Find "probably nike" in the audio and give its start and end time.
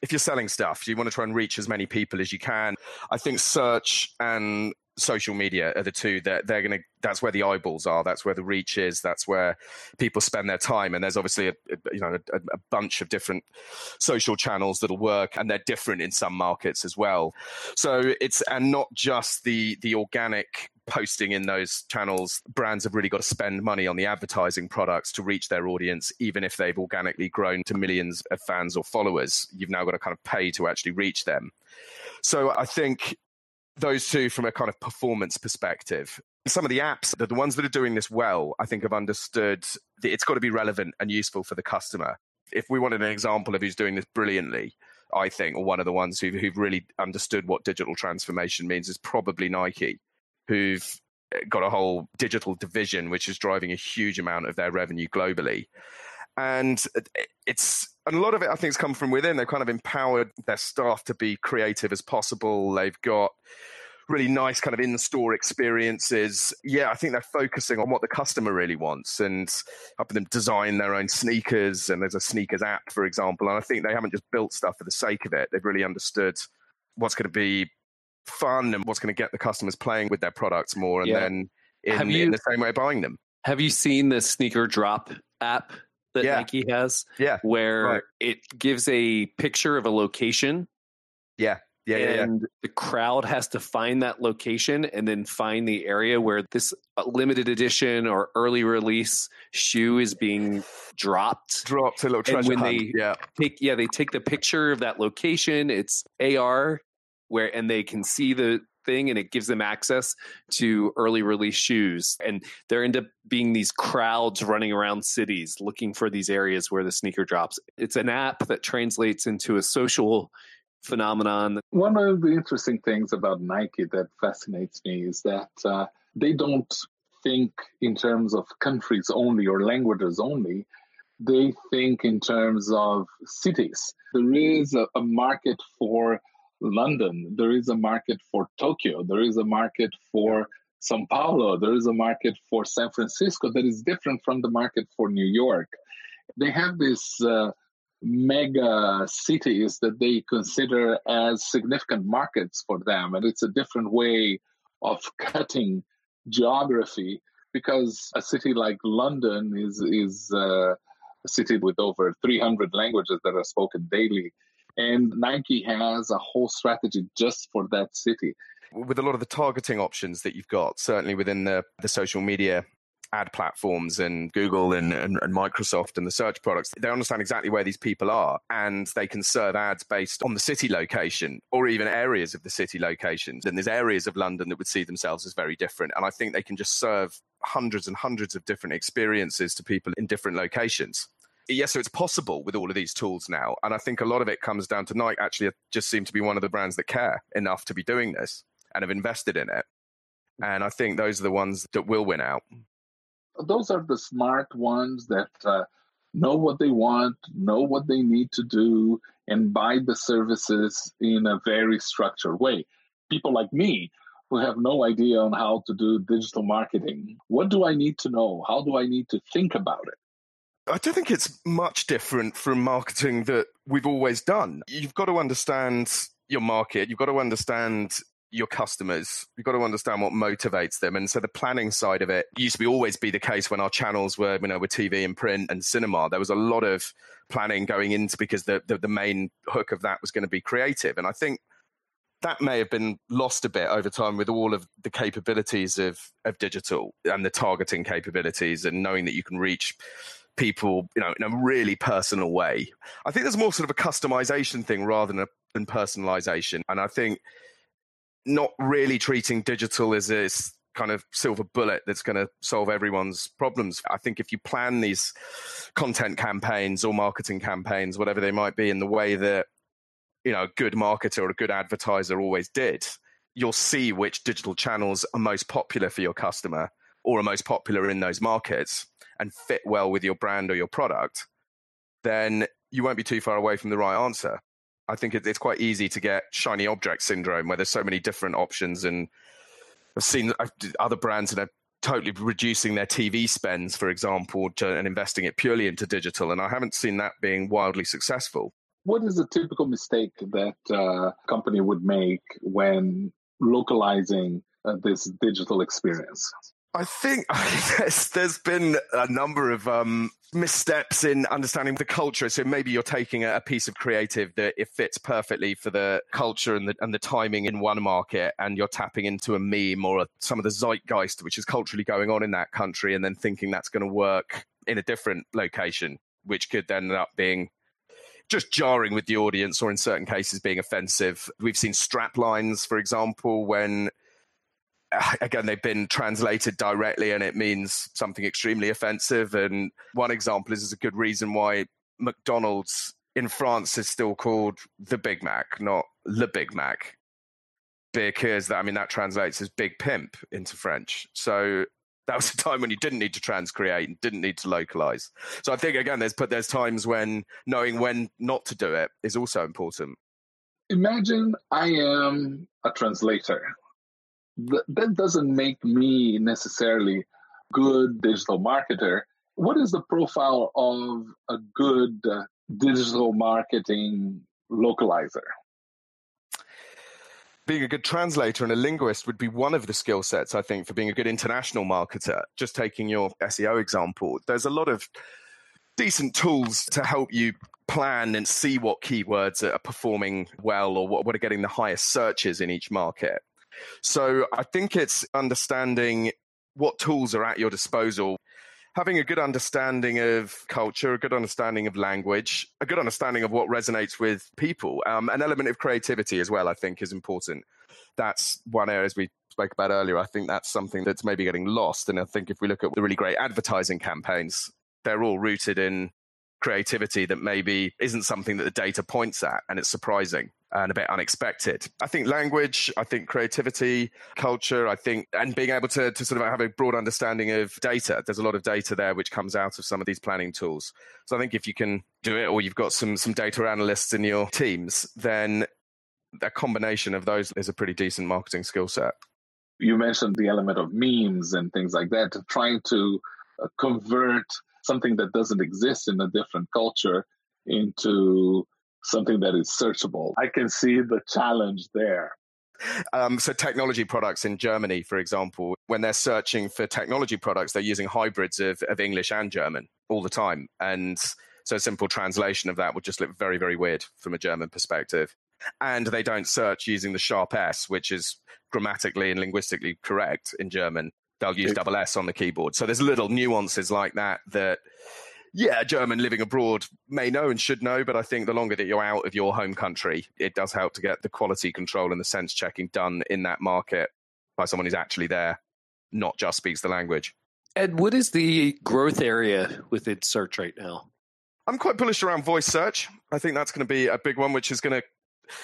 48.99-50.01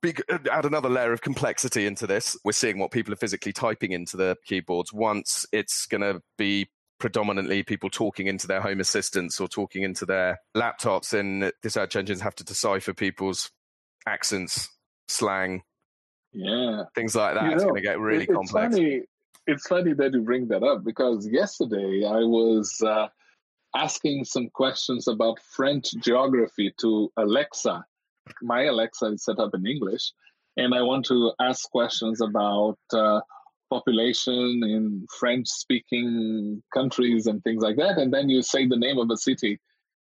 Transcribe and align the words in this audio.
be, 0.00 0.14
uh, 0.30 0.38
add 0.50 0.64
another 0.64 0.88
layer 0.88 1.12
of 1.12 1.20
complexity 1.20 1.86
into 1.86 2.06
this. 2.06 2.36
We're 2.44 2.52
seeing 2.52 2.78
what 2.78 2.90
people 2.90 3.12
are 3.12 3.16
physically 3.16 3.52
typing 3.52 3.92
into 3.92 4.16
the 4.16 4.36
keyboards. 4.44 4.92
Once 4.92 5.46
it's 5.52 5.86
going 5.86 6.00
to 6.00 6.22
be 6.38 6.68
predominantly 7.02 7.64
people 7.64 7.90
talking 7.90 8.28
into 8.28 8.46
their 8.46 8.60
home 8.60 8.78
assistants 8.78 9.40
or 9.40 9.48
talking 9.48 9.82
into 9.82 10.06
their 10.06 10.40
laptops, 10.56 11.12
and 11.12 11.52
the 11.60 11.68
search 11.68 11.96
engines 11.96 12.20
have 12.20 12.36
to 12.36 12.44
decipher 12.44 12.94
people's 12.94 13.50
accents, 14.06 14.68
slang, 15.08 15.64
yeah, 16.32 16.84
things 16.94 17.16
like 17.16 17.34
that. 17.34 17.46
You 17.46 17.54
it's 17.54 17.64
going 17.64 17.74
to 17.74 17.80
get 17.80 17.98
really 17.98 18.22
it's 18.22 18.32
complex. 18.32 18.76
Funny, 18.76 19.00
it's 19.48 19.66
funny 19.66 19.94
that 19.94 20.12
you 20.12 20.20
bring 20.20 20.46
that 20.48 20.62
up 20.62 20.84
because 20.84 21.26
yesterday 21.26 22.04
I 22.06 22.20
was 22.20 22.80
uh, 22.86 23.08
asking 23.74 24.24
some 24.24 24.48
questions 24.50 25.08
about 25.08 25.40
French 25.56 25.92
geography 25.98 26.72
to 26.82 27.10
Alexa. 27.16 27.84
My 28.42 28.66
Alexa 28.66 29.06
is 29.06 29.24
set 29.24 29.40
up 29.40 29.54
in 29.54 29.66
English, 29.66 30.12
and 30.56 30.72
I 30.72 30.82
want 30.82 31.06
to 31.06 31.32
ask 31.40 31.68
questions 31.68 32.20
about 32.20 32.78
uh, 32.92 33.22
population 33.72 34.60
in 34.62 35.06
French 35.18 35.48
speaking 35.48 36.62
countries 36.74 37.26
and 37.26 37.42
things 37.42 37.62
like 37.62 37.76
that. 37.76 37.98
And 37.98 38.12
then 38.12 38.28
you 38.28 38.42
say 38.42 38.66
the 38.66 38.76
name 38.76 38.98
of 38.98 39.08
a 39.10 39.16
city 39.16 39.58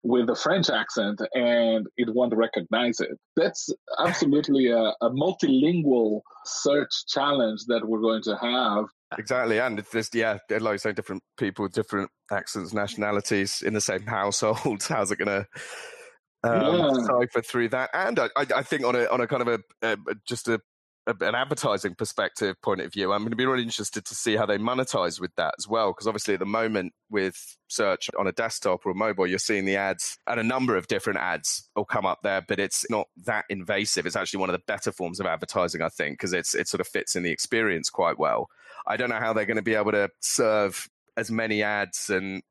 with 0.04 0.30
a 0.30 0.36
French 0.36 0.70
accent 0.70 1.22
and 1.36 1.86
it 1.96 2.10
won't 2.14 2.36
recognize 2.36 3.00
it. 3.00 3.12
That's 3.36 3.70
absolutely 4.00 4.72
a, 4.72 4.94
a 5.02 5.10
multilingual 5.12 6.22
search 6.44 7.06
challenge 7.08 7.66
that 7.68 7.88
we're 7.88 8.02
going 8.02 8.24
to 8.24 8.36
have. 8.38 8.86
Exactly. 9.18 9.60
And 9.60 9.78
it's 9.78 9.92
just, 9.92 10.16
yeah, 10.16 10.40
like 10.50 10.74
you 10.74 10.78
say, 10.80 10.94
different 10.94 11.22
people 11.38 11.64
with 11.64 11.74
different 11.74 12.10
accents, 12.32 12.74
nationalities 12.74 13.62
in 13.62 13.74
the 13.74 13.82
same 13.82 14.02
household. 14.08 14.84
How's 14.90 15.12
it 15.12 15.20
going 15.20 15.46
to 15.46 15.48
um, 16.44 16.98
yeah. 16.98 17.06
cipher 17.06 17.42
through 17.44 17.70
that? 17.70 17.92
And 17.94 18.18
I, 18.18 18.30
I, 18.36 18.64
think 18.64 18.84
on 18.84 18.96
a, 18.96 19.06
on 19.06 19.22
a 19.22 19.28
kind 19.28 19.44
of 19.44 19.48
a, 19.50 19.60
a 19.84 19.98
just 20.28 20.48
a 20.48 20.60
an 21.08 21.36
advertising 21.36 21.96
perspective 21.96 22.62
point 22.62 22.82
of 22.82 22.94
view, 22.94 23.12
I'm 23.12 23.22
going 23.22 23.32
to 23.32 23.36
be 23.36 23.46
really 23.46 23.64
interested 23.64 24.06
to 24.06 24.16
see 24.16 24.36
how 24.36 24.46
they 24.46 24.58
monetize 24.58 25.20
with 25.20 25.34
that 25.36 25.56
as 25.58 25.68
well. 25.68 25.92
Because 25.92 26.08
obviously, 26.08 26.36
at 26.36 26.40
the 26.40 26.46
moment, 26.46 26.94
with 27.10 27.58
search 27.68 28.10
on 28.18 28.28
a 28.28 28.32
desktop 28.32 28.86
or 28.86 28.92
a 28.92 28.96
mobile, 28.96 29.26
you're 29.26 29.40
seeing 29.40 29.66
the 29.66 29.76
ads 29.76 30.18
and 30.28 30.40
a 30.40 30.44
number 30.44 30.76
of 30.76 30.88
different 30.88 31.20
ads 31.20 31.70
will 31.76 31.86
come 31.86 32.06
up 32.06 32.20
there, 32.24 32.42
but 32.42 32.60
it's 32.60 32.86
not 32.90 33.08
that 33.26 33.46
invasive. 33.50 34.06
It's 34.06 34.16
actually 34.16 34.40
one 34.40 34.50
of 34.50 34.54
the 34.54 34.64
better 34.68 34.92
forms 34.92 35.20
of 35.20 35.26
advertising, 35.26 35.82
I 35.82 35.90
think, 35.90 36.20
because 36.20 36.34
it's 36.34 36.54
it 36.54 36.68
sort 36.68 36.82
of 36.82 36.88
fits 36.88 37.16
in 37.16 37.24
the 37.24 37.32
experience 37.32 37.90
quite 37.90 38.20
well. 38.20 38.50
I 38.86 38.98
don't 38.98 39.10
know 39.10 39.20
how 39.20 39.34
they're 39.34 39.46
going 39.46 39.58
to 39.58 39.64
be 39.64 39.76
able 39.76 39.92
to 39.92 40.10
serve 40.20 40.90
as 41.18 41.32
many 41.32 41.64
ads 41.64 42.10
and 42.10 42.42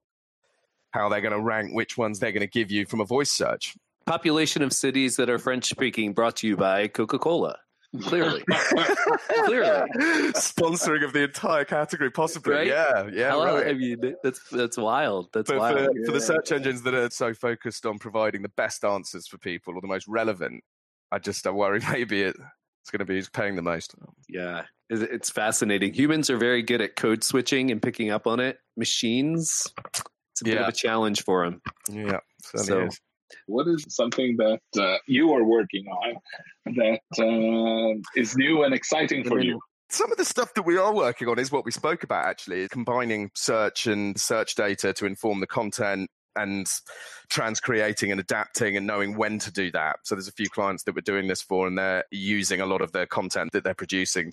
how 0.90 1.08
they're 1.08 1.20
going 1.20 1.32
to 1.32 1.40
rank 1.40 1.72
which 1.72 1.96
ones 1.96 2.18
they're 2.18 2.32
going 2.32 2.40
to 2.40 2.46
give 2.46 2.70
you 2.70 2.84
from 2.84 3.00
a 3.00 3.04
voice 3.04 3.30
search 3.30 3.76
Population 4.06 4.62
of 4.62 4.72
cities 4.72 5.14
that 5.16 5.30
are 5.30 5.38
French 5.38 5.66
speaking 5.66 6.12
brought 6.12 6.34
to 6.36 6.48
you 6.48 6.56
by 6.56 6.88
Coca 6.88 7.16
Cola. 7.18 7.58
Clearly. 8.02 8.44
Clearly. 9.46 9.88
Sponsoring 10.32 11.04
of 11.04 11.12
the 11.12 11.24
entire 11.24 11.64
category, 11.64 12.10
possibly. 12.10 12.54
Right? 12.54 12.66
Yeah, 12.66 13.08
yeah. 13.12 13.30
Hello? 13.32 13.56
right. 13.56 13.68
I 13.68 13.72
mean, 13.74 14.14
that's 14.22 14.40
that's 14.50 14.76
wild. 14.76 15.28
That's 15.32 15.50
But 15.50 15.58
wild. 15.58 15.78
for, 15.96 16.06
for 16.06 16.12
the 16.12 16.20
search 16.20 16.52
engines 16.52 16.82
that 16.82 16.94
are 16.94 17.10
so 17.10 17.34
focused 17.34 17.86
on 17.86 17.98
providing 17.98 18.42
the 18.42 18.48
best 18.50 18.84
answers 18.84 19.26
for 19.26 19.38
people 19.38 19.74
or 19.74 19.80
the 19.80 19.88
most 19.88 20.06
relevant, 20.06 20.62
I 21.10 21.18
just 21.18 21.46
I 21.46 21.50
worry 21.50 21.80
maybe 21.90 22.22
it, 22.22 22.36
it's 22.82 22.90
going 22.90 23.00
to 23.00 23.04
be 23.04 23.16
who's 23.16 23.28
paying 23.28 23.56
the 23.56 23.62
most. 23.62 23.94
Yeah, 24.28 24.62
It's- 24.88 25.08
it's 25.10 25.30
fascinating. 25.30 25.92
Humans 25.92 26.30
are 26.30 26.36
very 26.38 26.62
good 26.62 26.80
at 26.80 26.94
code 26.96 27.24
switching 27.24 27.70
and 27.72 27.82
picking 27.82 28.10
up 28.10 28.26
on 28.26 28.38
it. 28.40 28.58
Machines, 28.76 29.66
it's 30.32 30.40
a 30.42 30.44
bit 30.44 30.58
of 30.58 30.68
a 30.68 30.72
challenge 30.72 31.24
for 31.24 31.44
them. 31.44 31.60
Yeah, 31.90 32.20
So- 32.44 32.86
is. 32.86 33.00
What 33.46 33.68
is 33.68 33.84
something 33.88 34.36
that 34.36 34.60
uh, 34.78 34.96
you 35.06 35.32
are 35.32 35.44
working 35.44 35.86
on 35.86 36.74
that 36.76 37.00
uh, 37.18 38.00
is 38.20 38.36
new 38.36 38.64
and 38.64 38.74
exciting 38.74 39.24
for 39.24 39.40
you? 39.40 39.60
Some 39.88 40.12
of 40.12 40.18
the 40.18 40.24
stuff 40.24 40.54
that 40.54 40.62
we 40.62 40.76
are 40.76 40.94
working 40.94 41.26
on 41.28 41.38
is 41.38 41.50
what 41.50 41.64
we 41.64 41.72
spoke 41.72 42.04
about 42.04 42.24
actually, 42.24 42.68
combining 42.68 43.30
search 43.34 43.88
and 43.88 44.18
search 44.18 44.54
data 44.54 44.92
to 44.92 45.06
inform 45.06 45.40
the 45.40 45.48
content 45.48 46.08
and 46.36 46.66
transcreating 47.28 48.10
and 48.10 48.20
adapting 48.20 48.76
and 48.76 48.86
knowing 48.86 49.16
when 49.16 49.38
to 49.40 49.52
do 49.52 49.70
that. 49.72 49.96
So 50.04 50.14
there's 50.14 50.28
a 50.28 50.32
few 50.32 50.48
clients 50.48 50.84
that 50.84 50.94
we're 50.94 51.00
doing 51.00 51.26
this 51.26 51.42
for 51.42 51.66
and 51.66 51.76
they're 51.76 52.04
using 52.10 52.60
a 52.60 52.66
lot 52.66 52.82
of 52.82 52.92
their 52.92 53.06
content 53.06 53.50
that 53.52 53.64
they're 53.64 53.74
producing 53.74 54.32